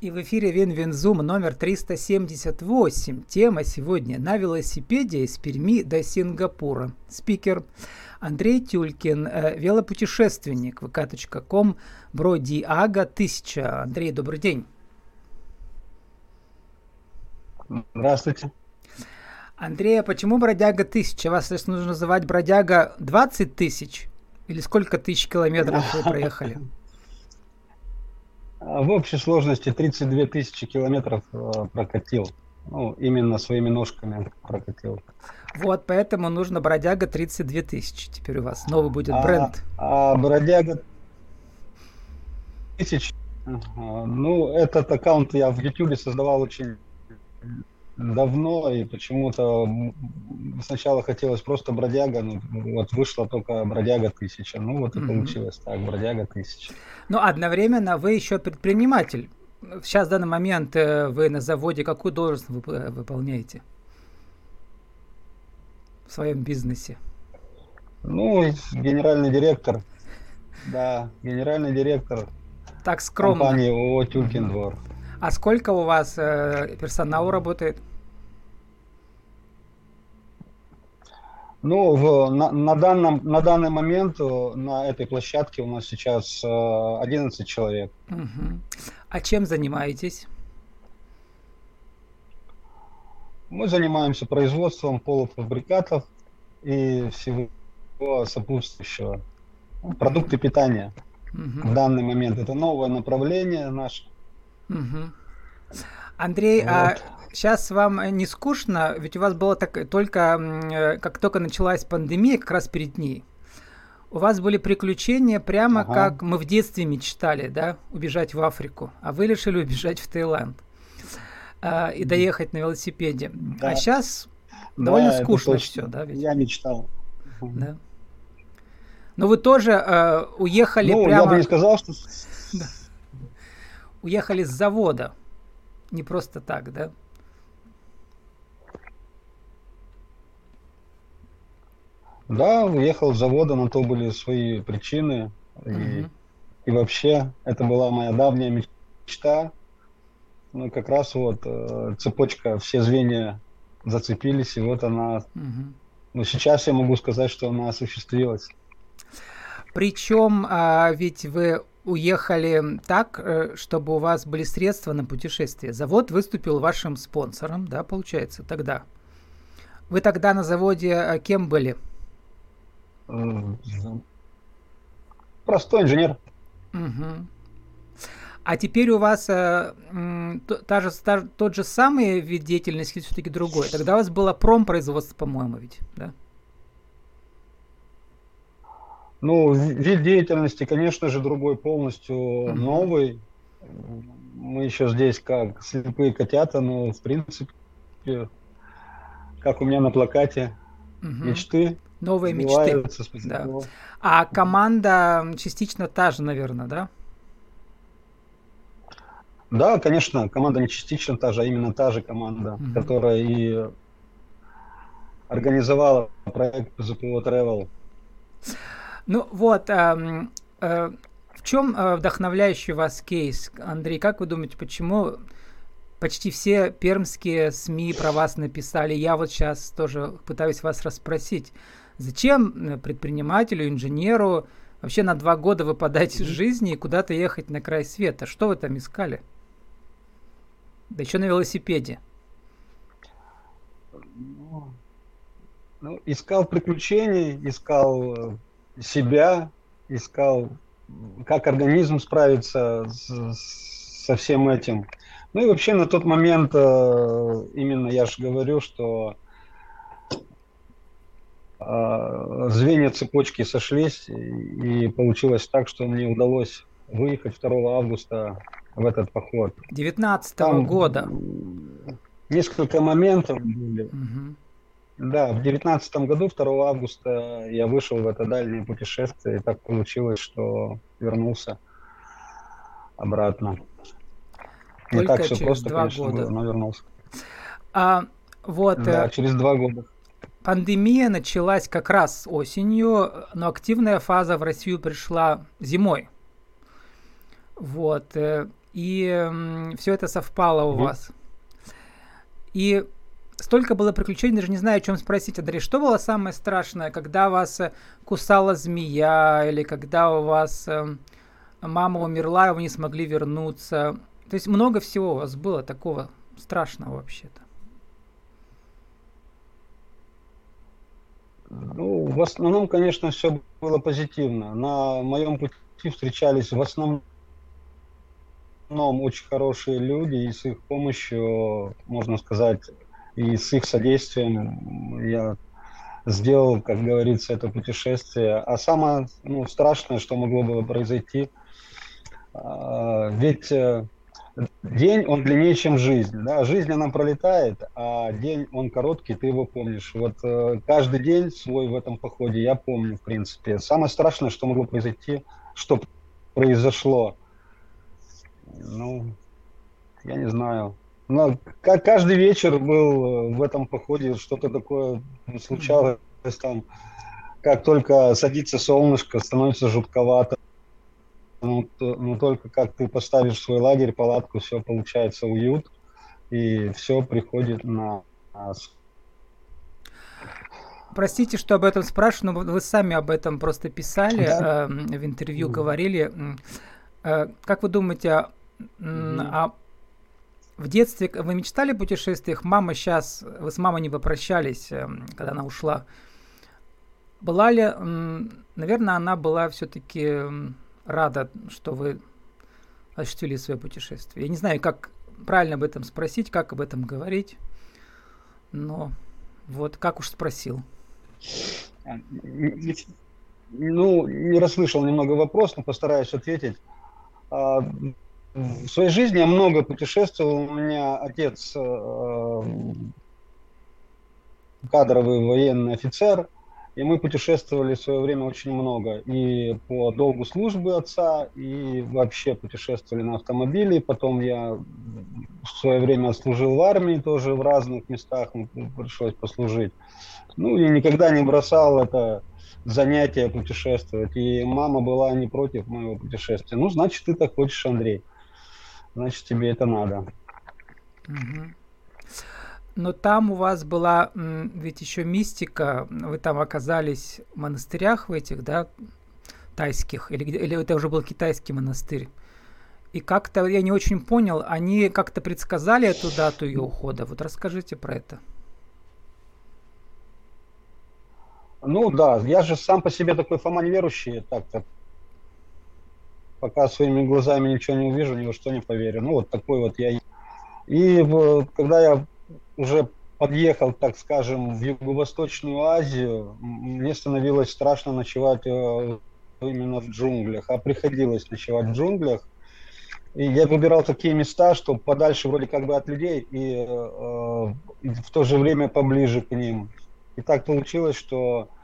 И 0.00 0.10
в 0.10 0.18
эфире 0.22 0.50
Win-Win 0.50 0.93
Zoom 0.93 1.18
номер 1.18 1.54
378. 1.54 3.22
Тема 3.24 3.64
сегодня 3.64 4.18
«На 4.18 4.38
велосипеде 4.38 5.24
из 5.24 5.36
Перми 5.36 5.82
до 5.82 6.02
Сингапура». 6.02 6.92
Спикер 7.06 7.64
Андрей 8.18 8.64
Тюлькин, 8.64 9.26
э, 9.26 9.58
велопутешественник, 9.58 10.80
vk.com, 10.80 11.76
Бродиага 12.14 13.04
1000. 13.04 13.82
Андрей, 13.82 14.10
добрый 14.10 14.38
день. 14.38 14.64
Здравствуйте. 17.94 18.52
Андрей, 19.58 20.00
а 20.00 20.02
почему 20.02 20.38
бродяга 20.38 20.84
1000? 20.84 21.30
Вас 21.30 21.50
если 21.50 21.72
нужно 21.72 21.88
называть 21.88 22.24
бродяга 22.24 22.96
20 23.00 23.54
тысяч? 23.54 24.08
Или 24.48 24.60
сколько 24.60 24.96
тысяч 24.96 25.28
километров 25.28 25.84
вы 25.92 26.02
проехали? 26.02 26.58
А, 28.60 28.82
в 28.82 28.90
общей 28.90 29.16
сложности 29.16 29.72
32 29.72 30.26
тысячи 30.26 30.66
километров 30.66 31.22
э, 31.32 31.52
прокатил. 31.72 32.30
Ну, 32.70 32.92
именно 32.92 33.38
своими 33.38 33.70
ножками 33.70 34.30
прокатил. 34.42 35.00
Вот, 35.56 35.86
поэтому 35.86 36.28
нужно 36.28 36.60
бродяга 36.60 37.06
32 37.06 37.62
тысячи. 37.62 38.10
Теперь 38.10 38.38
у 38.38 38.42
вас 38.42 38.68
новый 38.68 38.90
будет 38.90 39.14
а, 39.14 39.22
бренд. 39.22 39.64
А 39.78 40.14
бродяга 40.14 40.82
тысяч. 42.76 43.12
Ну, 43.46 44.52
этот 44.52 44.92
аккаунт 44.92 45.34
я 45.34 45.50
в 45.50 45.58
YouTube 45.58 45.98
создавал 45.98 46.42
очень 46.42 46.76
давно, 47.96 48.70
и 48.70 48.84
почему-то 48.84 49.68
сначала 50.62 51.02
хотелось 51.02 51.40
просто 51.40 51.72
бродяга, 51.72 52.22
ну, 52.22 52.40
вот 52.50 52.92
вышла 52.92 53.28
только 53.28 53.64
бродяга 53.64 54.10
тысяча. 54.10 54.60
Ну, 54.60 54.78
вот 54.78 54.96
и 54.96 54.98
mm-hmm. 54.98 55.06
получилось 55.06 55.60
так, 55.64 55.80
бродяга 55.80 56.26
тысяча. 56.26 56.72
Но 57.08 57.18
ну, 57.18 57.24
одновременно 57.24 57.98
вы 57.98 58.14
еще 58.14 58.38
предприниматель. 58.38 59.28
Сейчас 59.82 60.06
в 60.08 60.10
данный 60.10 60.26
момент 60.26 60.74
э, 60.74 61.08
вы 61.08 61.28
на 61.28 61.40
заводе 61.40 61.84
какую 61.84 62.12
должность 62.12 62.48
вы 62.48 62.90
выполняете 62.90 63.62
в 66.06 66.12
своем 66.12 66.42
бизнесе? 66.42 66.96
Ну, 68.02 68.44
генеральный 68.72 69.30
директор. 69.30 69.82
Да, 70.72 71.10
генеральный 71.22 71.74
директор. 71.74 72.26
Так 72.84 73.00
скромно. 73.00 73.44
Компании 73.44 73.70
ООО 73.70 74.04
Тюлькин 74.06 74.48
двор. 74.48 74.76
А 75.20 75.30
сколько 75.30 75.70
у 75.70 75.84
вас 75.84 76.16
э, 76.16 76.76
персоналу 76.80 77.30
работает? 77.30 77.76
Ну, 81.62 81.94
в, 81.94 82.30
на, 82.30 82.50
на, 82.50 82.74
данном, 82.74 83.20
на 83.22 83.42
данный 83.42 83.68
момент 83.68 84.18
э, 84.18 84.52
на 84.54 84.88
этой 84.88 85.06
площадке 85.06 85.60
у 85.60 85.66
нас 85.66 85.84
сейчас 85.84 86.42
11 86.42 87.38
э, 87.38 87.44
человек. 87.44 87.92
Угу. 88.08 88.60
А 89.10 89.20
чем 89.20 89.44
занимаетесь? 89.44 90.26
Мы 93.50 93.68
занимаемся 93.68 94.24
производством 94.24 95.00
полуфабрикатов 95.00 96.04
и 96.62 97.10
всего 97.10 97.50
сопутствующего. 98.24 99.20
Продукты 99.98 100.38
питания. 100.38 100.94
Угу. 101.34 101.68
В 101.68 101.74
данный 101.74 102.02
момент 102.02 102.38
это 102.38 102.54
новое 102.54 102.88
направление 102.88 103.68
наше. 103.68 104.09
Угу. 104.70 105.78
Андрей, 106.16 106.62
а 106.62 106.90
вот. 106.90 107.02
а 107.02 107.34
сейчас 107.34 107.70
вам 107.70 108.00
не 108.16 108.26
скучно? 108.26 108.94
Ведь 108.98 109.16
у 109.16 109.20
вас 109.20 109.34
было 109.34 109.56
так, 109.56 109.88
только, 109.88 110.38
э, 110.70 110.98
как 110.98 111.18
только 111.18 111.40
началась 111.40 111.84
пандемия, 111.84 112.38
как 112.38 112.50
раз 112.50 112.68
перед 112.68 112.98
ней, 112.98 113.24
у 114.10 114.18
вас 114.18 114.40
были 114.40 114.56
приключения 114.56 115.40
прямо 115.40 115.82
ага. 115.82 115.94
как 115.94 116.22
мы 116.22 116.36
в 116.36 116.44
детстве 116.44 116.84
мечтали, 116.84 117.48
да, 117.48 117.76
убежать 117.90 118.34
в 118.34 118.42
Африку, 118.42 118.92
а 119.00 119.12
вы 119.12 119.26
решили 119.26 119.62
убежать 119.62 120.00
в 120.00 120.08
Таиланд 120.08 120.56
а, 121.62 121.90
и 121.90 122.04
доехать 122.04 122.52
на 122.52 122.58
велосипеде. 122.58 123.30
Да. 123.32 123.70
А 123.70 123.76
сейчас 123.76 124.28
да, 124.76 124.86
довольно 124.86 125.12
скучно 125.12 125.58
все, 125.58 125.86
да? 125.86 126.04
Ведь? 126.04 126.18
Я 126.18 126.34
мечтал. 126.34 126.88
Да. 127.40 127.76
Но 129.16 129.28
вы 129.28 129.36
тоже 129.36 129.72
э, 129.72 130.24
уехали 130.38 130.92
ну, 130.92 131.04
прямо... 131.04 131.22
я 131.22 131.28
бы 131.28 131.36
не 131.36 131.42
сказал, 131.42 131.78
что... 131.78 131.92
Да. 132.52 132.66
Уехали 134.02 134.42
с 134.44 134.50
завода. 134.50 135.14
Не 135.90 136.02
просто 136.02 136.40
так, 136.40 136.72
да? 136.72 136.90
Да, 142.28 142.64
уехал 142.64 143.12
с 143.12 143.18
завода, 143.18 143.56
на 143.56 143.68
то 143.68 143.82
были 143.82 144.10
свои 144.10 144.60
причины. 144.60 145.32
И, 145.66 146.06
и 146.64 146.70
вообще, 146.70 147.32
это 147.44 147.64
была 147.64 147.90
моя 147.90 148.12
давняя 148.12 148.50
мечта. 148.50 149.50
Ну, 150.52 150.70
как 150.70 150.88
раз 150.88 151.14
вот 151.14 151.40
э, 151.44 151.94
цепочка, 151.98 152.58
все 152.58 152.82
звенья 152.82 153.40
зацепились, 153.84 154.56
и 154.56 154.60
вот 154.60 154.84
она... 154.84 155.24
Угу. 155.34 155.74
Ну, 156.14 156.24
сейчас 156.24 156.66
я 156.66 156.72
могу 156.72 156.96
сказать, 156.96 157.30
что 157.30 157.48
она 157.48 157.68
осуществилась. 157.68 158.48
Причем, 159.72 160.46
а, 160.48 160.90
ведь 160.92 161.24
вы 161.24 161.62
уехали 161.84 162.78
так, 162.86 163.20
э, 163.22 163.56
чтобы 163.56 163.96
у 163.96 163.98
вас 163.98 164.26
были 164.26 164.42
средства 164.42 164.92
на 164.92 165.04
путешествие. 165.04 165.72
Завод 165.72 166.10
выступил 166.10 166.58
вашим 166.60 166.96
спонсором, 166.96 167.66
да, 167.66 167.84
получается, 167.84 168.42
тогда. 168.42 168.82
Вы 169.88 170.00
тогда 170.00 170.34
на 170.34 170.44
заводе 170.44 170.90
э, 170.90 171.18
кем 171.18 171.48
были? 171.48 171.76
Простой 175.44 175.82
инженер. 175.82 176.16
Угу. 176.72 177.26
А 178.44 178.56
теперь 178.56 178.90
у 178.90 178.98
вас 178.98 179.28
э, 179.28 179.74
та 180.66 180.80
же, 180.80 180.90
та, 181.04 181.20
тот 181.22 181.54
же 181.54 181.64
самый 181.64 182.20
вид 182.20 182.44
деятельности 182.44 183.00
все-таки 183.00 183.30
другой? 183.30 183.68
Тогда 183.68 183.94
у 183.94 183.98
вас 183.98 184.10
было 184.10 184.32
промпроизводство, 184.32 185.14
по-моему, 185.14 185.58
ведь, 185.58 185.80
да? 185.96 186.12
Ну, 189.20 189.52
вид 189.52 190.02
деятельности, 190.02 190.64
конечно 190.64 191.08
же, 191.08 191.20
другой 191.20 191.56
полностью, 191.56 192.16
mm-hmm. 192.16 192.54
новый. 192.54 193.20
Мы 194.34 194.64
еще 194.64 194.88
здесь 194.88 195.18
как 195.20 195.62
слепые 195.62 196.14
котята, 196.14 196.60
но 196.60 196.92
в 196.92 197.00
принципе, 197.00 197.52
как 199.40 199.60
у 199.60 199.64
меня 199.64 199.80
на 199.80 199.90
плакате, 199.90 200.56
mm-hmm. 201.02 201.24
мечты 201.24 201.78
Новые 202.00 202.32
мечты. 202.32 202.82
Да. 203.24 203.46
А 204.00 204.24
команда 204.24 205.34
частично 205.36 205.86
та 205.86 206.10
же, 206.10 206.22
наверное, 206.22 206.66
да? 206.66 206.88
Да, 209.50 209.78
конечно, 209.78 210.28
команда 210.28 210.60
не 210.60 210.68
частично 210.68 211.16
та 211.18 211.32
же, 211.32 211.42
а 211.42 211.44
именно 211.44 211.74
та 211.74 211.90
же 211.90 212.00
команда, 212.00 212.56
mm-hmm. 212.58 212.72
которая 212.72 213.16
и 213.18 213.70
организовала 215.28 216.08
проект 216.24 216.72
ЗПО 216.78 217.20
Travel. 217.20 217.68
Ну 219.10 219.26
вот, 219.32 219.68
э, 219.70 220.28
э, 220.60 220.90
в 221.34 221.42
чем 221.42 221.74
э, 221.74 221.96
вдохновляющий 221.96 222.74
вас 222.74 223.02
кейс, 223.02 223.50
Андрей? 223.58 223.98
Как 223.98 224.20
вы 224.20 224.26
думаете, 224.26 224.56
почему 224.56 225.16
почти 225.98 226.30
все 226.30 226.70
пермские 226.70 227.50
СМИ 227.50 227.94
про 227.94 228.12
вас 228.12 228.36
написали? 228.36 228.94
Я 228.94 229.16
вот 229.16 229.32
сейчас 229.32 229.72
тоже 229.72 230.16
пытаюсь 230.26 230.62
вас 230.62 230.82
расспросить. 230.82 231.52
Зачем 231.98 232.68
э, 232.68 232.78
предпринимателю, 232.78 233.68
инженеру 233.68 234.46
вообще 234.80 235.02
на 235.02 235.16
два 235.16 235.34
года 235.36 235.64
выпадать 235.64 236.20
из 236.20 236.26
жизни 236.26 236.74
и 236.74 236.76
куда-то 236.76 237.12
ехать 237.12 237.50
на 237.50 237.60
край 237.60 237.84
света? 237.84 238.26
Что 238.26 238.46
вы 238.46 238.54
там 238.54 238.78
искали? 238.78 239.22
Да 240.88 241.02
еще 241.02 241.18
на 241.18 241.24
велосипеде. 241.24 241.98
Ну, 245.80 246.00
искал 246.06 246.44
приключений, 246.44 247.40
искал 247.48 248.34
э, 248.34 248.36
себя, 248.78 249.50
искал, 249.88 250.50
как 251.26 251.46
организм 251.46 251.98
справится 251.98 252.84
с, 252.88 254.04
со 254.06 254.16
всем 254.16 254.48
этим. 254.48 254.86
Ну 255.32 255.44
и 255.44 255.46
вообще 255.46 255.74
на 255.74 255.86
тот 255.86 256.04
момент, 256.04 256.52
э, 256.54 257.44
именно 257.54 257.88
я 257.88 258.06
же 258.06 258.22
говорю, 258.22 258.60
что 258.60 259.16
а, 261.60 262.48
звенья 262.48 262.90
цепочки 262.90 263.42
сошлись, 263.42 264.08
и 264.08 264.88
получилось 264.88 265.46
так, 265.46 265.68
что 265.68 265.84
мне 265.84 266.06
удалось 266.06 266.64
выехать 266.88 267.38
2 267.40 267.50
августа 267.78 268.42
в 268.74 268.86
этот 268.86 269.12
поход. 269.12 269.54
19 269.70 270.40
-го 270.40 270.62
года. 270.64 271.08
Несколько 272.30 272.80
моментов 272.80 273.38
были. 273.42 273.82
Угу. 273.84 274.34
Да, 275.00 275.32
в 275.32 275.40
девятнадцатом 275.40 276.06
году, 276.06 276.28
2 276.28 276.68
августа, 276.68 277.46
я 277.48 277.66
вышел 277.66 277.96
в 277.96 278.06
это 278.06 278.26
дальнее 278.26 278.66
путешествие, 278.66 279.38
и 279.38 279.40
так 279.40 279.58
получилось, 279.62 280.18
что 280.18 280.78
вернулся 280.98 281.58
обратно. 282.98 283.56
Только 284.90 285.00
Не 285.00 285.06
так 285.06 285.22
все 285.22 285.42
просто, 285.42 285.70
конечно, 285.70 286.04
года. 286.04 286.16
было, 286.24 286.30
но 286.30 286.44
вернулся. 286.44 286.82
А, 287.72 288.04
вот, 288.42 288.82
да, 288.82 289.06
э... 289.06 289.10
через 289.10 289.34
два 289.34 289.54
года. 289.54 289.86
Пандемия 290.42 291.08
началась 291.08 291.66
как 291.66 291.88
раз 291.88 292.26
осенью, 292.30 293.10
но 293.32 293.48
активная 293.48 294.00
фаза 294.00 294.36
в 294.36 294.42
Россию 294.42 294.80
пришла 294.80 295.46
зимой. 295.60 296.10
Вот. 297.56 298.14
Э, 298.16 298.48
и 298.74 299.30
все 299.78 299.94
это 299.94 300.08
совпало 300.08 300.64
у 300.64 300.74
mm-hmm. 300.74 300.82
вас. 300.82 301.10
И 302.52 302.84
столько 303.42 303.74
было 303.74 303.92
приключений, 303.92 304.36
даже 304.36 304.50
не 304.50 304.56
знаю, 304.56 304.78
о 304.78 304.80
чем 304.80 304.96
спросить, 304.96 305.38
Андрей. 305.38 305.60
Что 305.60 305.80
было 305.80 305.98
самое 305.98 306.32
страшное, 306.32 306.90
когда 306.90 307.30
вас 307.30 307.60
э, 307.60 307.72
кусала 308.04 308.54
змея, 308.54 309.48
или 309.48 309.62
когда 309.62 310.10
у 310.10 310.24
вас 310.24 310.66
э, 310.68 310.96
мама 311.60 312.00
умерла, 312.00 312.48
и 312.48 312.52
вы 312.52 312.62
не 312.62 312.68
смогли 312.68 313.06
вернуться? 313.06 313.98
То 314.28 314.34
есть 314.34 314.46
много 314.46 314.80
всего 314.80 315.12
у 315.12 315.16
вас 315.16 315.36
было 315.36 315.62
такого 315.62 316.10
страшного 316.36 316.96
вообще-то. 316.96 317.40
Ну, 321.50 322.06
в 322.06 322.22
основном, 322.22 322.68
конечно, 322.68 323.10
все 323.10 323.40
было 323.60 323.78
позитивно. 323.78 324.54
На 324.54 325.02
моем 325.02 325.36
пути 325.38 325.90
встречались 325.90 326.52
в 326.52 326.60
основном 326.60 327.02
очень 328.70 329.26
хорошие 329.26 329.78
люди, 329.78 330.14
и 330.14 330.32
с 330.32 330.44
их 330.44 330.62
помощью, 330.62 331.74
можно 331.86 332.18
сказать, 332.18 332.60
и 333.20 333.36
с 333.36 333.52
их 333.52 333.66
содействием 333.66 335.06
я 335.06 335.36
сделал, 336.06 336.62
как 336.62 336.82
говорится, 336.82 337.34
это 337.34 337.48
путешествие. 337.48 338.36
А 338.36 338.56
самое 338.56 339.06
ну, 339.22 339.46
страшное, 339.46 339.98
что 339.98 340.16
могло 340.16 340.42
было 340.42 340.62
произойти, 340.62 341.30
а, 342.32 343.10
ведь 343.10 343.52
э, 343.52 343.86
день, 344.62 345.04
он 345.06 345.22
длиннее, 345.22 345.54
чем 345.54 345.76
жизнь. 345.76 346.16
Да? 346.24 346.44
Жизнь, 346.44 346.72
она 346.72 346.88
пролетает, 346.88 347.62
а 347.74 348.10
день, 348.12 348.46
он 348.52 348.70
короткий, 348.70 349.14
ты 349.14 349.26
его 349.26 349.44
помнишь. 349.44 349.92
Вот 349.94 350.16
э, 350.24 350.60
каждый 350.66 351.02
день 351.02 351.30
свой 351.30 351.68
в 351.68 351.74
этом 351.74 351.98
походе 351.98 352.42
я 352.42 352.54
помню, 352.54 352.96
в 352.96 353.02
принципе. 353.02 353.58
Самое 353.58 353.90
страшное, 353.90 354.30
что 354.30 354.46
могло 354.46 354.64
произойти, 354.64 355.24
что 355.54 355.80
произошло, 356.32 357.16
ну, 358.46 359.14
я 360.04 360.16
не 360.16 360.30
знаю. 360.30 360.79
Но 361.10 361.38
каждый 361.60 362.16
вечер 362.16 362.58
был 362.58 363.32
э, 363.32 363.34
в 363.34 363.42
этом 363.42 363.66
походе, 363.66 364.14
что-то 364.14 364.48
такое 364.48 365.02
случалось 365.44 365.98
там. 366.40 366.64
Как 367.42 367.64
только 367.64 368.14
садится 368.14 368.58
солнышко, 368.58 369.18
становится 369.18 369.68
жутковато. 369.68 370.36
Ну, 371.40 371.68
то, 371.78 371.96
ну, 371.96 372.16
только 372.18 372.48
как 372.48 372.74
ты 372.74 372.86
поставишь 372.86 373.40
свой 373.40 373.60
лагерь, 373.60 373.92
палатку, 373.92 374.38
все 374.38 374.60
получается 374.60 375.26
уют, 375.26 375.70
и 376.28 376.68
все 376.70 377.02
приходит 377.02 377.64
на 377.64 378.02
нас. 378.32 378.72
Простите, 380.94 381.38
что 381.38 381.56
об 381.56 381.64
этом 381.64 381.82
спрашиваю, 381.82 382.44
но 382.44 382.52
вы 382.52 382.60
сами 382.60 382.94
об 382.94 383.10
этом 383.10 383.40
просто 383.40 383.68
писали, 383.68 384.26
да. 384.26 384.64
э, 384.64 384.66
в 384.68 385.04
интервью 385.04 385.48
говорили. 385.48 386.12
Э, 387.02 387.26
как 387.42 387.62
вы 387.62 387.68
думаете, 387.68 388.26
mm. 388.78 389.28
а 389.32 389.54
в 390.60 390.68
детстве 390.68 391.10
вы 391.14 391.34
мечтали 391.34 391.72
о 391.72 391.74
путешествиях? 391.74 392.44
Мама 392.44 392.74
сейчас, 392.74 393.24
вы 393.40 393.50
с 393.50 393.56
мамой 393.56 393.80
не 393.80 393.88
попрощались, 393.88 394.70
э, 394.70 394.86
когда 395.16 395.32
она 395.32 395.44
ушла. 395.44 395.86
Была 397.22 397.50
ли, 397.50 397.62
наверное, 398.56 398.94
она 398.96 399.16
была 399.16 399.48
все-таки 399.48 400.22
рада, 400.84 401.30
что 401.48 401.72
вы 401.72 402.00
осуществили 402.94 403.36
свое 403.36 403.58
путешествие. 403.58 404.26
Я 404.26 404.30
не 404.30 404.36
знаю, 404.36 404.60
как 404.60 404.90
правильно 405.26 405.54
об 405.54 405.62
этом 405.62 405.82
спросить, 405.82 406.30
как 406.30 406.52
об 406.52 406.60
этом 406.60 406.82
говорить, 406.82 407.38
но 408.52 408.92
вот 409.48 409.76
как 409.76 409.98
уж 409.98 410.08
спросил. 410.08 410.62
А, 411.84 411.96
ну, 413.50 414.06
не 414.08 414.38
расслышал 414.38 414.84
немного 414.84 415.12
вопрос, 415.12 415.56
но 415.56 415.62
постараюсь 415.62 416.12
ответить. 416.14 416.56
В 418.34 418.68
своей 418.68 418.90
жизни 418.90 419.18
я 419.18 419.26
много 419.26 419.62
путешествовал. 419.62 420.36
У 420.36 420.52
меня 420.52 420.96
отец 420.96 421.52
э, 421.56 422.42
кадровый 424.70 425.26
военный 425.26 425.74
офицер– 425.74 426.28
и 426.76 426.82
мы 426.82 426.98
путешествовали 426.98 427.74
в 427.74 427.80
свое 427.80 428.00
время 428.00 428.24
очень 428.24 428.52
много. 428.52 428.98
И 428.98 429.54
по 429.66 429.90
долгу 429.90 430.24
службы 430.24 430.76
отца, 430.76 431.28
и 431.34 431.82
вообще 431.82 432.34
путешествовали 432.34 433.02
на 433.02 433.16
автомобиле. 433.16 433.80
Потом 433.80 434.20
я 434.20 434.52
в 434.52 435.48
свое 435.60 435.80
время 435.80 436.12
служил 436.12 436.54
в 436.54 436.62
армии 436.62 436.98
тоже 436.98 437.34
в 437.34 437.42
разных 437.42 437.88
местах, 437.88 438.30
пришлось 438.76 439.14
послужить. 439.14 439.72
Ну 440.36 440.56
и 440.56 440.68
никогда 440.68 441.10
не 441.10 441.22
бросал 441.22 441.80
это 441.80 442.22
занятие 442.64 443.28
путешествовать. 443.28 444.16
И 444.16 444.44
мама 444.44 444.80
была 444.80 445.12
не 445.12 445.26
против 445.26 445.66
моего 445.66 445.96
путешествия. 445.96 446.56
Ну, 446.56 446.70
значит, 446.70 447.04
ты 447.04 447.14
так 447.14 447.34
хочешь, 447.34 447.66
Андрей. 447.66 448.04
Значит, 448.94 449.24
тебе 449.24 449.50
это 449.50 449.66
надо. 449.66 450.06
Угу 451.08 451.54
но 452.80 452.92
там 452.92 453.30
у 453.30 453.34
вас 453.34 453.64
была 453.64 454.10
ведь 454.14 454.80
еще 454.80 455.04
мистика, 455.04 455.86
вы 455.90 456.18
там 456.18 456.38
оказались 456.38 457.20
в 457.34 457.38
монастырях 457.38 458.08
в 458.08 458.12
этих, 458.12 458.42
да, 458.42 458.68
тайских, 459.56 460.10
или, 460.10 460.24
или 460.24 460.60
это 460.60 460.74
уже 460.74 460.88
был 460.88 461.02
китайский 461.02 461.52
монастырь. 461.52 462.08
И 462.92 463.00
как-то 463.00 463.46
я 463.46 463.62
не 463.62 463.70
очень 463.70 464.00
понял, 464.00 464.42
они 464.46 464.88
как-то 464.88 465.20
предсказали 465.20 465.88
эту 465.88 466.14
дату 466.16 466.44
ее 466.44 466.60
ухода. 466.60 467.04
Вот 467.04 467.20
расскажите 467.20 467.76
про 467.76 467.96
это. 467.96 468.18
Ну 471.62 471.90
да, 471.90 472.16
я 472.18 472.42
же 472.42 472.56
сам 472.56 472.82
по 472.82 472.90
себе 472.90 473.14
такой 473.14 473.38
Фома 473.38 473.62
неверующий, 473.62 474.22
так-то. 474.22 474.64
Пока 476.40 476.68
своими 476.68 477.06
глазами 477.06 477.50
ничего 477.50 477.76
не 477.76 477.88
увижу, 477.88 478.16
ни 478.16 478.26
во 478.26 478.32
что 478.32 478.50
не 478.50 478.60
поверю. 478.60 479.02
Ну 479.02 479.12
вот 479.12 479.30
такой 479.30 479.60
вот 479.60 479.78
я. 479.78 479.98
И 480.66 481.04
когда 481.54 481.80
я 481.82 482.06
уже 482.56 482.88
подъехал, 483.18 483.72
так 483.72 483.98
скажем, 483.98 484.54
в 484.54 484.62
Юго-Восточную 484.62 485.60
Азию, 485.62 486.36
мне 486.40 486.94
становилось 486.94 487.50
страшно 487.50 487.92
ночевать 487.92 488.46
э, 488.46 488.98
именно 489.42 489.80
в 489.80 489.90
джунглях, 489.90 490.48
а 490.48 490.56
приходилось 490.58 491.30
ночевать 491.30 491.66
в 491.66 491.72
джунглях. 491.72 492.26
И 493.14 493.24
я 493.24 493.46
выбирал 493.46 493.82
такие 493.82 494.14
места, 494.14 494.54
что 494.54 494.76
подальше 494.76 495.28
вроде 495.28 495.48
как 495.48 495.66
бы 495.66 495.76
от 495.76 495.88
людей 495.88 496.20
и, 496.20 496.64
э, 496.66 497.54
и 497.82 497.88
в 497.90 498.10
то 498.10 498.24
же 498.24 498.38
время 498.38 498.68
поближе 498.68 499.20
к 499.20 499.30
ним. 499.32 499.70
И 500.16 500.22
так 500.22 500.46
получилось, 500.46 500.96
что 500.96 501.50
э, 501.50 501.59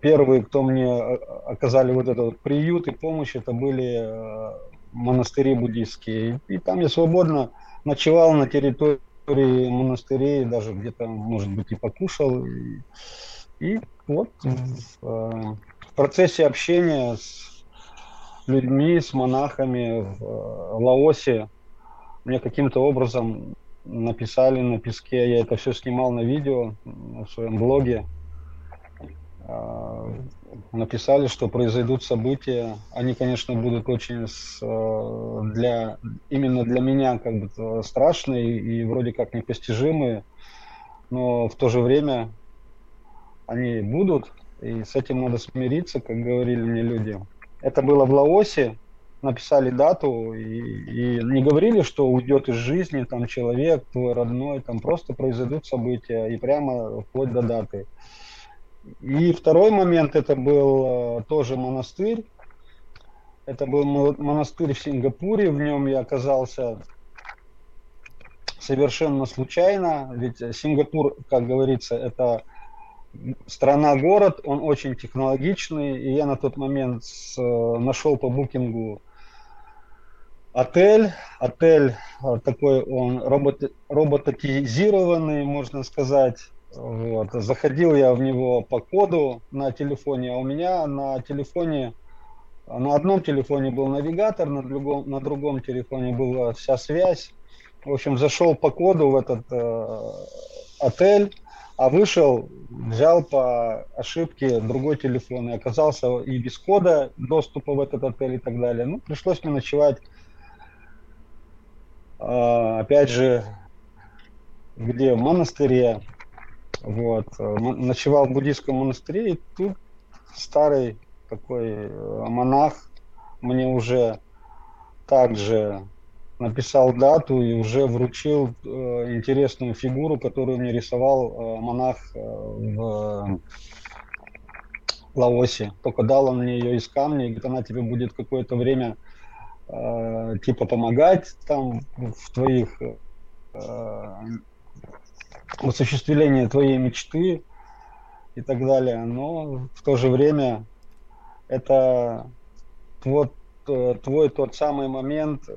первые, 0.00 0.42
кто 0.42 0.62
мне 0.62 0.86
э, 0.86 1.16
оказали 1.46 1.92
вот 1.92 2.08
этот 2.08 2.40
приют 2.40 2.88
и 2.88 2.92
помощь, 2.92 3.36
это 3.36 3.52
были 3.52 4.00
э, 4.00 4.58
монастыри 4.92 5.54
буддийские. 5.54 6.40
И 6.48 6.58
там 6.58 6.80
я 6.80 6.88
свободно 6.88 7.50
ночевал 7.84 8.32
на 8.32 8.46
территории 8.46 9.68
монастырей, 9.68 10.44
даже 10.44 10.72
где-то, 10.72 11.06
может 11.06 11.50
быть, 11.50 11.72
и 11.72 11.76
покушал. 11.76 12.44
И, 12.46 12.82
и 13.60 13.80
вот 14.06 14.30
в, 14.42 15.06
э, 15.06 15.56
в 15.80 15.94
процессе 15.94 16.46
общения 16.46 17.16
с 17.16 17.64
людьми, 18.46 18.98
с 18.98 19.12
монахами 19.12 20.16
в 20.20 20.82
Лаосе 20.82 21.48
мне 22.24 22.40
каким-то 22.40 22.80
образом 22.80 23.54
написали 23.84 24.60
на 24.60 24.78
песке, 24.78 25.30
я 25.30 25.40
это 25.40 25.56
все 25.56 25.72
снимал 25.72 26.12
на 26.12 26.20
видео 26.20 26.74
в 26.84 27.26
своем 27.26 27.56
блоге, 27.56 28.06
а, 28.06 28.17
написали, 30.72 31.26
что 31.26 31.48
произойдут 31.48 32.02
события. 32.02 32.76
Они, 32.90 33.14
конечно, 33.14 33.54
будут 33.54 33.88
очень 33.88 34.26
э, 34.26 35.52
для 35.54 35.98
именно 36.28 36.64
для 36.64 36.80
меня 36.80 37.18
как 37.18 37.34
бы 37.40 37.82
страшные 37.82 38.58
и 38.58 38.84
вроде 38.84 39.12
как 39.12 39.32
непостижимые, 39.32 40.24
но 41.10 41.48
в 41.48 41.56
то 41.56 41.68
же 41.70 41.80
время 41.80 42.34
они 43.46 43.80
будут, 43.80 44.30
и 44.60 44.84
с 44.84 44.94
этим 44.94 45.22
надо 45.22 45.38
смириться, 45.38 46.00
как 46.00 46.16
говорили 46.16 46.60
мне 46.60 46.82
люди. 46.82 47.18
Это 47.62 47.80
было 47.80 48.04
в 48.04 48.12
Лаосе, 48.12 48.78
написали 49.22 49.70
дату 49.70 50.34
и, 50.34 50.58
и 50.58 51.24
не 51.24 51.42
говорили, 51.42 51.80
что 51.80 52.08
уйдет 52.08 52.48
из 52.48 52.54
жизни 52.56 53.04
там 53.04 53.26
человек 53.26 53.84
твой 53.90 54.12
родной, 54.12 54.60
там 54.60 54.80
просто 54.80 55.14
произойдут 55.14 55.64
события 55.64 56.26
и 56.26 56.36
прямо 56.36 57.02
вплоть 57.02 57.32
до 57.32 57.42
даты. 57.42 57.86
И 59.00 59.32
второй 59.32 59.70
момент, 59.70 60.16
это 60.16 60.36
был 60.36 61.18
э, 61.18 61.22
тоже 61.28 61.56
монастырь. 61.56 62.24
Это 63.46 63.66
был 63.66 63.84
монастырь 64.18 64.74
в 64.74 64.78
Сингапуре, 64.78 65.50
в 65.50 65.58
нем 65.58 65.86
я 65.86 66.00
оказался 66.00 66.78
совершенно 68.60 69.24
случайно, 69.24 70.10
ведь 70.14 70.38
Сингапур, 70.54 71.16
как 71.30 71.46
говорится, 71.46 71.96
это 71.96 72.42
страна-город, 73.46 74.40
он 74.44 74.60
очень 74.62 74.94
технологичный, 74.94 75.98
и 75.98 76.12
я 76.12 76.26
на 76.26 76.36
тот 76.36 76.58
момент 76.58 77.04
с, 77.04 77.38
э, 77.38 77.78
нашел 77.78 78.16
по 78.16 78.28
букингу 78.28 79.00
отель. 80.52 81.12
Отель 81.38 81.94
э, 82.22 82.40
такой, 82.44 82.82
он 82.82 83.22
робот, 83.22 83.72
роботизированный, 83.88 85.44
можно 85.44 85.82
сказать, 85.82 86.38
вот. 86.74 87.32
Заходил 87.32 87.94
я 87.94 88.14
в 88.14 88.20
него 88.20 88.62
по 88.62 88.80
коду 88.80 89.42
на 89.50 89.72
телефоне, 89.72 90.32
а 90.32 90.36
у 90.36 90.44
меня 90.44 90.86
на 90.86 91.20
телефоне 91.22 91.94
На 92.66 92.94
одном 92.94 93.22
телефоне 93.22 93.70
был 93.70 93.86
навигатор, 93.86 94.48
на 94.48 94.62
другом, 94.62 95.08
на 95.08 95.20
другом 95.20 95.60
телефоне 95.62 96.14
была 96.14 96.52
вся 96.52 96.76
связь. 96.76 97.32
В 97.84 97.92
общем, 97.92 98.18
зашел 98.18 98.54
по 98.54 98.70
коду 98.70 99.08
в 99.08 99.16
этот 99.16 99.50
э, 99.50 100.10
отель, 100.80 101.34
а 101.78 101.88
вышел, 101.88 102.50
взял 102.68 103.22
по 103.22 103.86
ошибке 103.96 104.60
другой 104.60 104.96
телефон 104.96 105.48
и 105.48 105.54
оказался 105.54 106.18
и 106.18 106.38
без 106.38 106.58
кода 106.58 107.12
доступа 107.16 107.72
в 107.72 107.80
этот 107.80 108.04
отель 108.04 108.34
и 108.34 108.38
так 108.38 108.60
далее. 108.60 108.84
Ну, 108.84 108.98
пришлось 108.98 109.42
мне 109.42 109.54
ночевать, 109.54 109.98
э, 112.18 112.78
опять 112.80 113.08
же, 113.08 113.44
где 114.76 115.14
в 115.14 115.18
монастыре. 115.18 116.02
Вот. 116.82 117.26
Ночевал 117.38 118.26
в 118.26 118.32
буддийском 118.32 118.76
монастыре, 118.76 119.32
и 119.32 119.40
тут 119.56 119.76
старый 120.34 120.98
такой 121.28 121.68
э, 121.68 122.24
монах 122.28 122.74
мне 123.40 123.66
уже 123.66 124.20
также 125.06 125.82
написал 126.38 126.92
дату 126.92 127.42
и 127.42 127.52
уже 127.52 127.86
вручил 127.86 128.54
э, 128.64 129.16
интересную 129.16 129.74
фигуру, 129.74 130.18
которую 130.18 130.58
мне 130.58 130.72
рисовал 130.72 131.32
э, 131.32 131.60
монах 131.60 131.96
э, 132.14 132.18
в 132.20 133.40
Лаосе. 135.14 135.72
Только 135.82 136.04
дал 136.04 136.28
он 136.28 136.42
мне 136.42 136.58
ее 136.58 136.76
из 136.76 136.88
камня, 136.88 137.26
и 137.26 137.28
говорит, 137.28 137.44
она 137.44 137.62
тебе 137.62 137.82
будет 137.82 138.12
какое-то 138.12 138.56
время 138.56 138.96
э, 139.66 140.34
типа 140.44 140.66
помогать 140.66 141.34
там 141.46 141.80
в 141.96 142.32
твоих 142.32 142.80
в 145.56 145.68
осуществлении 145.68 146.46
твоей 146.46 146.78
мечты 146.78 147.42
и 148.34 148.42
так 148.42 148.58
далее. 148.58 149.04
Но 149.04 149.68
в 149.74 149.82
то 149.82 149.96
же 149.96 150.08
время 150.10 150.66
это 151.48 152.30
вот 153.04 153.34
э, 153.68 153.94
твой 154.02 154.28
тот 154.28 154.54
самый 154.54 154.88
момент 154.88 155.48
э, 155.48 155.52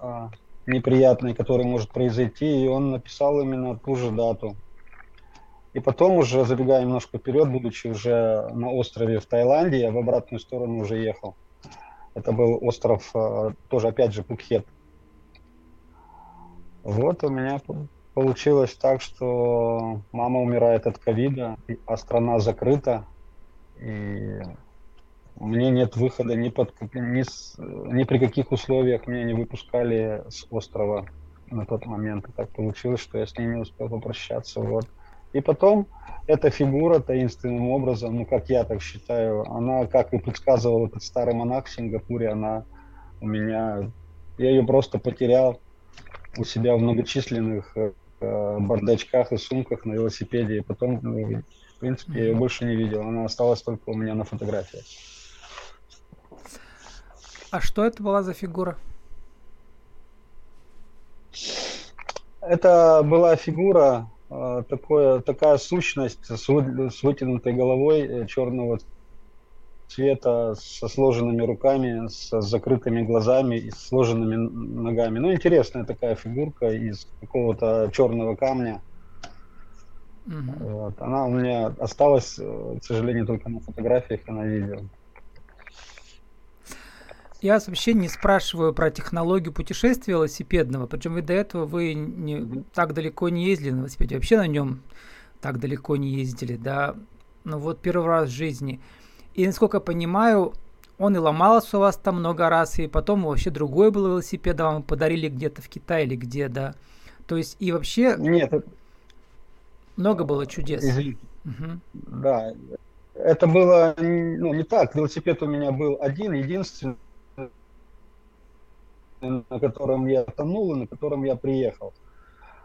а, 0.00 0.30
неприятный, 0.66 1.34
который 1.34 1.66
может 1.66 1.90
произойти, 1.90 2.64
и 2.64 2.68
он 2.68 2.90
написал 2.90 3.40
именно 3.40 3.78
ту 3.78 3.96
же 3.96 4.10
дату. 4.10 4.56
И 5.72 5.80
потом 5.80 6.12
уже, 6.12 6.44
забегая 6.44 6.82
немножко 6.82 7.18
вперед, 7.18 7.50
будучи 7.50 7.88
уже 7.88 8.48
на 8.52 8.70
острове 8.70 9.18
в 9.18 9.26
Таиланде, 9.26 9.80
я 9.80 9.90
в 9.90 9.98
обратную 9.98 10.40
сторону 10.40 10.78
уже 10.78 10.98
ехал. 10.98 11.34
Это 12.14 12.32
был 12.32 12.58
остров, 12.62 13.10
э, 13.14 13.50
тоже 13.68 13.88
опять 13.88 14.12
же, 14.12 14.22
Пукхет. 14.22 14.66
Вот 16.84 17.24
у 17.24 17.28
меня 17.28 17.60
получилось 18.14 18.74
так, 18.74 19.02
что 19.02 20.00
мама 20.12 20.40
умирает 20.40 20.86
от 20.86 20.98
ковида, 20.98 21.56
а 21.86 21.96
страна 21.96 22.38
закрыта. 22.38 23.04
И 23.80 24.40
мне 25.36 25.70
нет 25.70 25.96
выхода 25.96 26.36
ни, 26.36 26.48
под, 26.48 26.72
ни, 26.94 27.22
с, 27.22 27.56
ни 27.58 28.04
при 28.04 28.18
каких 28.18 28.52
условиях 28.52 29.06
меня 29.06 29.24
не 29.24 29.34
выпускали 29.34 30.22
с 30.28 30.46
острова 30.50 31.06
на 31.50 31.66
тот 31.66 31.86
момент. 31.86 32.28
И 32.28 32.32
так 32.32 32.50
получилось, 32.50 33.00
что 33.00 33.18
я 33.18 33.26
с 33.26 33.36
не 33.36 33.60
успел 33.60 33.88
попрощаться. 33.88 34.60
Вот. 34.60 34.86
И 35.32 35.40
потом 35.40 35.88
эта 36.28 36.50
фигура 36.50 37.00
таинственным 37.00 37.68
образом, 37.70 38.16
ну 38.16 38.24
как 38.24 38.48
я 38.48 38.64
так 38.64 38.80
считаю, 38.80 39.42
она, 39.50 39.86
как 39.86 40.14
и 40.14 40.18
предсказывал 40.18 40.86
этот 40.86 41.02
старый 41.02 41.34
монах 41.34 41.66
в 41.66 41.70
Сингапуре, 41.70 42.30
она 42.30 42.64
у 43.20 43.26
меня, 43.26 43.90
я 44.38 44.50
ее 44.50 44.64
просто 44.64 44.98
потерял 44.98 45.60
у 46.38 46.44
себя 46.44 46.76
в 46.76 46.80
многочисленных 46.80 47.76
э, 47.76 47.92
бардачках 48.60 49.32
и 49.32 49.36
сумках 49.36 49.84
на 49.84 49.94
велосипеде. 49.94 50.58
И 50.58 50.60
потом, 50.60 51.00
ну, 51.02 51.42
в 51.76 51.80
принципе, 51.80 52.18
я 52.18 52.24
ее 52.26 52.34
больше 52.34 52.64
не 52.64 52.76
видел. 52.76 53.02
Она 53.02 53.24
осталась 53.24 53.62
только 53.62 53.90
у 53.90 53.94
меня 53.94 54.14
на 54.14 54.24
фотографиях. 54.24 54.84
А 57.50 57.60
что 57.60 57.84
это 57.84 58.02
была 58.02 58.22
за 58.22 58.32
фигура? 58.32 58.76
Это 62.40 63.02
была 63.04 63.36
фигура, 63.36 64.10
э, 64.28 64.64
такое, 64.68 65.20
такая 65.20 65.56
сущность 65.56 66.26
с, 66.26 66.48
вы, 66.48 66.90
с 66.90 67.02
вытянутой 67.02 67.54
головой 67.54 68.00
э, 68.00 68.26
черного 68.26 68.80
цвета, 69.94 70.54
со 70.56 70.88
сложенными 70.88 71.42
руками, 71.42 72.08
с 72.08 72.40
закрытыми 72.40 73.02
глазами 73.02 73.56
и 73.56 73.70
с 73.70 73.88
сложенными 73.88 74.36
ногами. 74.36 75.18
Ну, 75.18 75.32
интересная 75.32 75.84
такая 75.84 76.14
фигурка 76.16 76.70
из 76.70 77.06
какого-то 77.20 77.90
черного 77.92 78.34
камня. 78.34 78.80
Угу. 80.26 80.68
Вот. 80.68 81.00
Она 81.00 81.26
у 81.26 81.30
меня 81.30 81.66
осталась, 81.78 82.38
э, 82.38 82.76
к 82.80 82.84
сожалению, 82.84 83.26
только 83.26 83.48
на 83.48 83.60
фотографиях 83.60 84.20
и 84.26 84.30
на 84.30 84.44
видео. 84.44 84.80
Я 87.42 87.60
вообще 87.66 87.92
не 87.92 88.08
спрашиваю 88.08 88.72
про 88.72 88.90
технологию 88.90 89.52
путешествия 89.52 90.14
велосипедного, 90.14 90.86
причем 90.86 91.12
вы 91.12 91.20
до 91.20 91.34
этого 91.34 91.66
вы 91.66 91.92
не, 91.92 92.64
так 92.72 92.94
далеко 92.94 93.28
не 93.28 93.44
ездили 93.44 93.72
на 93.72 93.78
велосипеде, 93.80 94.14
вообще 94.14 94.38
на 94.38 94.46
нем 94.46 94.80
так 95.42 95.60
далеко 95.60 95.96
не 95.96 96.08
ездили, 96.08 96.56
да, 96.56 96.96
ну 97.44 97.58
вот 97.58 97.82
первый 97.82 98.08
раз 98.08 98.30
в 98.30 98.32
жизни. 98.32 98.80
И 99.34 99.46
насколько 99.46 99.78
я 99.78 99.80
понимаю, 99.80 100.54
он 100.98 101.16
и 101.16 101.18
ломался 101.18 101.76
у 101.76 101.80
вас 101.80 101.96
там 101.96 102.20
много 102.20 102.48
раз, 102.48 102.78
и 102.78 102.86
потом 102.86 103.24
вообще 103.24 103.50
другой 103.50 103.90
был 103.90 104.06
велосипед, 104.06 104.60
а 104.60 104.64
вам 104.72 104.82
подарили 104.82 105.28
где-то 105.28 105.60
в 105.60 105.68
Китае 105.68 106.06
или 106.06 106.16
где, 106.16 106.48
да. 106.48 106.74
То 107.26 107.36
есть 107.36 107.56
и 107.58 107.72
вообще... 107.72 108.14
Нет, 108.18 108.52
много 109.96 110.24
было 110.24 110.46
чудес. 110.46 110.82
Извините. 110.82 111.18
Угу. 111.44 111.80
Да, 111.92 112.52
это 113.14 113.46
было 113.46 113.94
ну, 113.98 114.54
не 114.54 114.62
так. 114.62 114.94
Велосипед 114.94 115.42
у 115.42 115.46
меня 115.46 115.72
был 115.72 115.98
один, 116.00 116.32
единственный 116.32 116.96
на 119.20 119.60
котором 119.60 120.06
я 120.06 120.24
тонул 120.24 120.74
и 120.74 120.78
на 120.80 120.86
котором 120.86 121.24
я 121.24 121.36
приехал. 121.36 121.92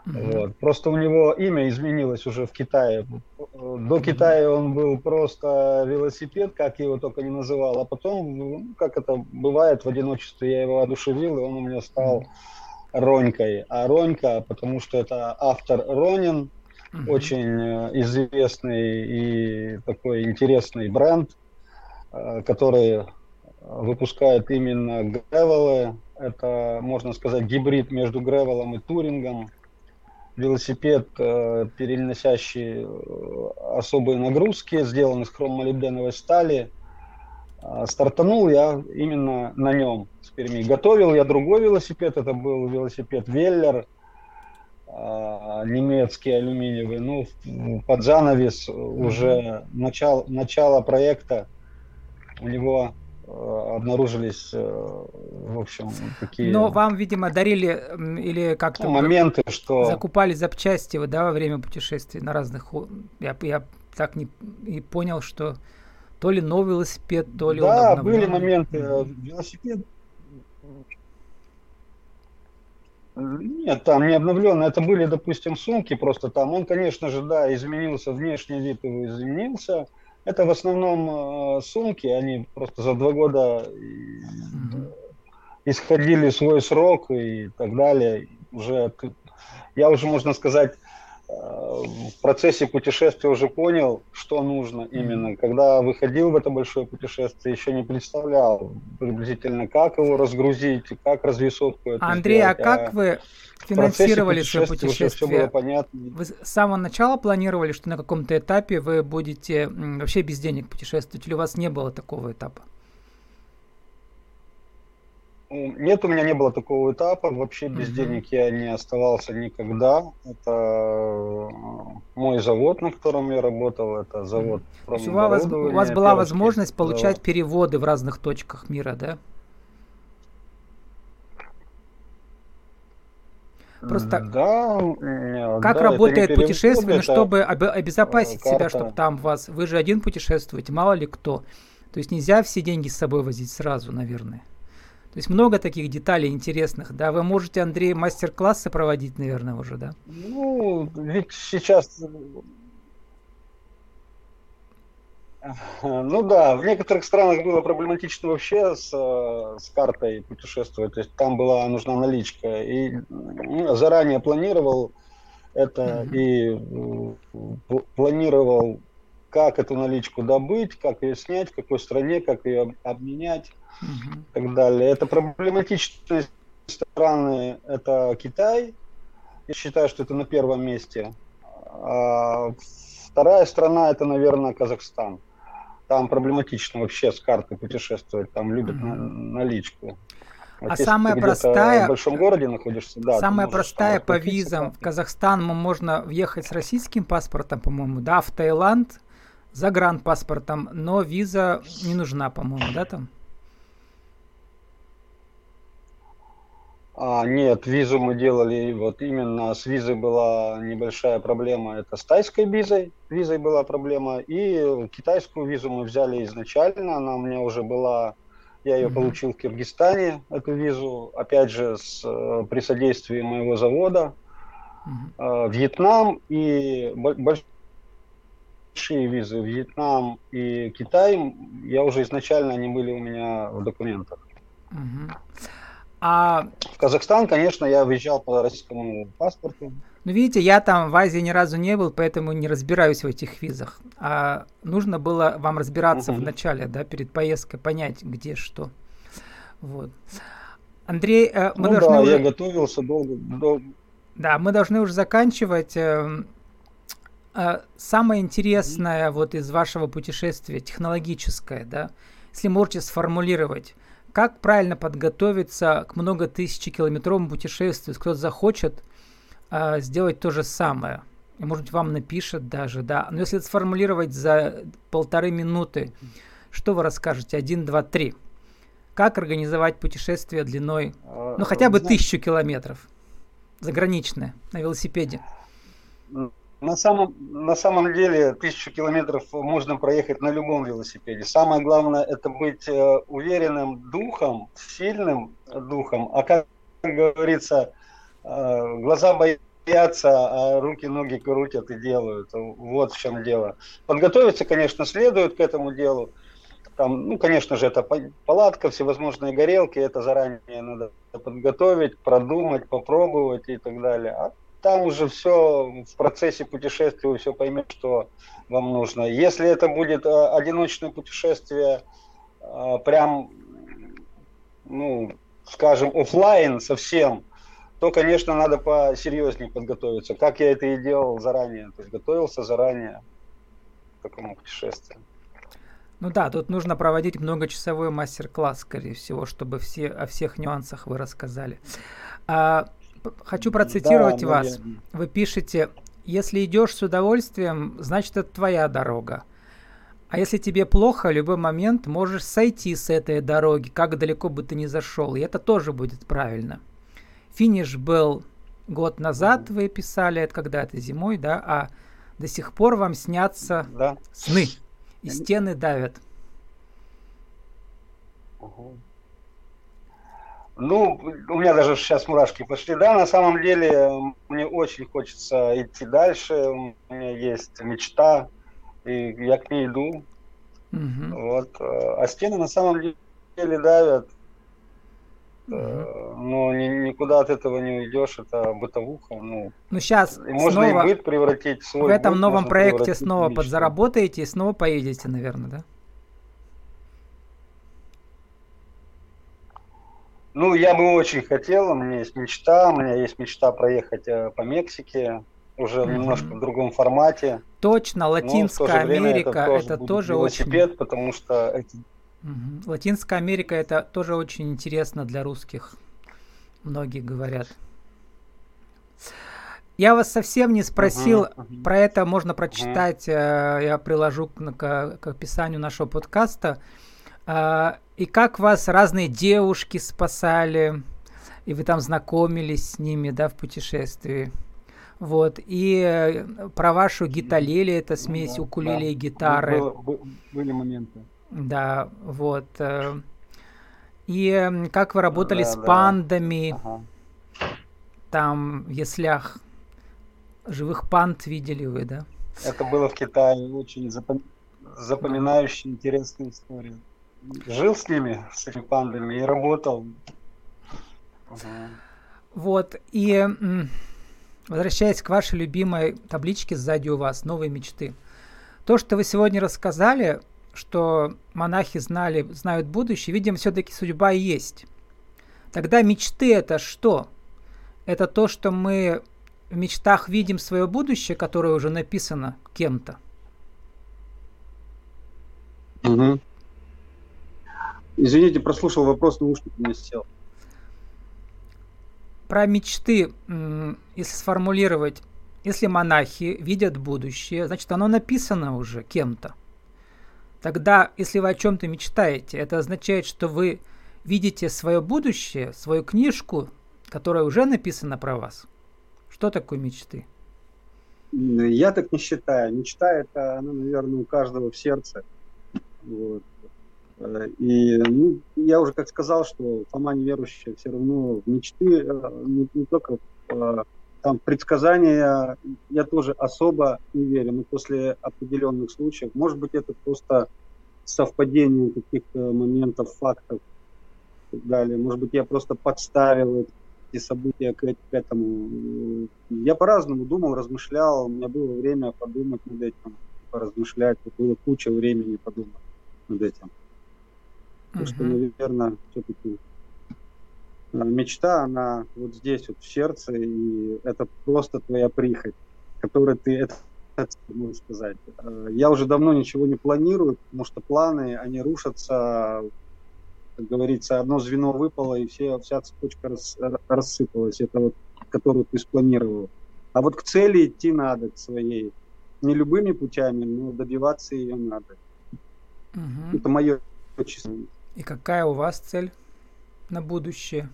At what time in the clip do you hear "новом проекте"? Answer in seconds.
392.21-392.93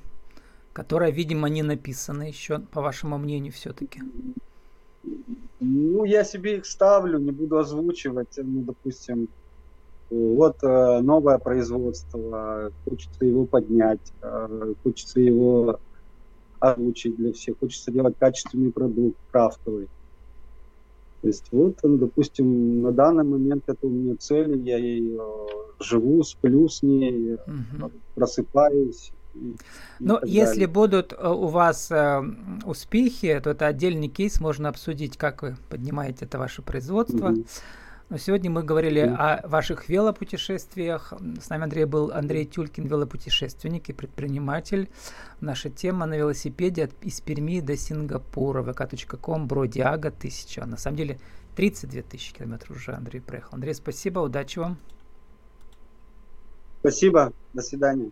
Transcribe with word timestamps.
которая, 0.73 1.09
видимо, 1.09 1.49
не 1.49 1.63
написана 1.63 2.27
еще, 2.27 2.59
по 2.59 2.81
вашему 2.81 3.17
мнению, 3.17 3.51
все-таки? 3.51 3.99
Ну, 5.59 6.03
я 6.03 6.23
себе 6.23 6.57
их 6.57 6.67
ставлю, 6.67 7.17
не 7.17 7.31
буду 7.31 7.57
озвучивать. 7.57 8.37
Ну, 8.37 8.61
допустим, 8.61 9.27
вот 10.11 10.57
э, 10.61 10.99
новое 11.01 11.39
производство, 11.39 12.71
хочется 12.87 13.25
его 13.25 13.47
поднять, 13.47 14.13
э, 14.21 14.73
хочется 14.83 15.19
его 15.19 15.79
озвучить 16.59 17.15
для 17.15 17.33
всех, 17.33 17.57
хочется 17.59 17.91
делать 17.91 18.17
качественный 18.19 18.71
продукт, 18.71 19.17
крафтовый. 19.31 19.87
То 21.25 21.29
есть 21.29 21.47
вот, 21.51 21.79
ну, 21.81 21.97
допустим, 21.97 22.83
на 22.83 22.91
данный 22.91 23.23
момент 23.23 23.63
это 23.65 23.87
у 23.87 23.89
меня 23.89 24.15
цель, 24.15 24.61
я 24.61 24.77
ей 24.77 25.17
э, 25.17 25.19
живу, 25.79 26.21
сплю 26.21 26.69
с 26.69 26.83
ней, 26.83 27.33
угу. 27.33 27.91
просыпаюсь. 28.13 29.11
Но 29.99 30.19
если 30.23 30.51
далее. 30.51 30.67
будут 30.67 31.13
э, 31.13 31.27
у 31.27 31.47
вас 31.47 31.89
э, 31.89 32.21
успехи, 32.63 33.41
то 33.43 33.49
это 33.49 33.65
отдельный 33.65 34.07
кейс, 34.07 34.39
можно 34.39 34.69
обсудить, 34.69 35.17
как 35.17 35.41
вы 35.41 35.57
поднимаете 35.67 36.25
это 36.25 36.37
ваше 36.37 36.61
производство. 36.61 37.31
Угу. 37.31 37.45
Но 38.07 38.17
сегодня 38.17 38.51
мы 38.51 38.61
говорили 38.61 38.99
о 38.99 39.41
ваших 39.47 39.89
велопутешествиях. 39.89 41.11
С 41.41 41.49
нами 41.49 41.63
Андрей 41.63 41.85
был 41.85 42.11
Андрей 42.11 42.45
Тюлькин, 42.45 42.85
велопутешественник 42.85 43.89
и 43.89 43.93
предприниматель. 43.93 44.89
Наша 45.41 45.71
тема 45.71 46.05
на 46.05 46.15
велосипеде 46.15 46.83
от, 46.83 46.91
из 47.01 47.19
Перми 47.21 47.61
до 47.61 47.75
Сингапура. 47.75 48.61
vk.com, 48.61 49.47
Бродиага 49.47 50.09
1000. 50.09 50.65
На 50.67 50.77
самом 50.77 50.97
деле 50.97 51.19
32 51.55 52.03
тысячи 52.03 52.35
километров 52.35 52.77
уже 52.77 52.93
Андрей 52.93 53.21
проехал. 53.21 53.55
Андрей, 53.55 53.73
спасибо, 53.73 54.19
удачи 54.19 54.59
вам. 54.59 54.77
Спасибо, 56.81 57.33
до 57.53 57.63
свидания. 57.63 58.03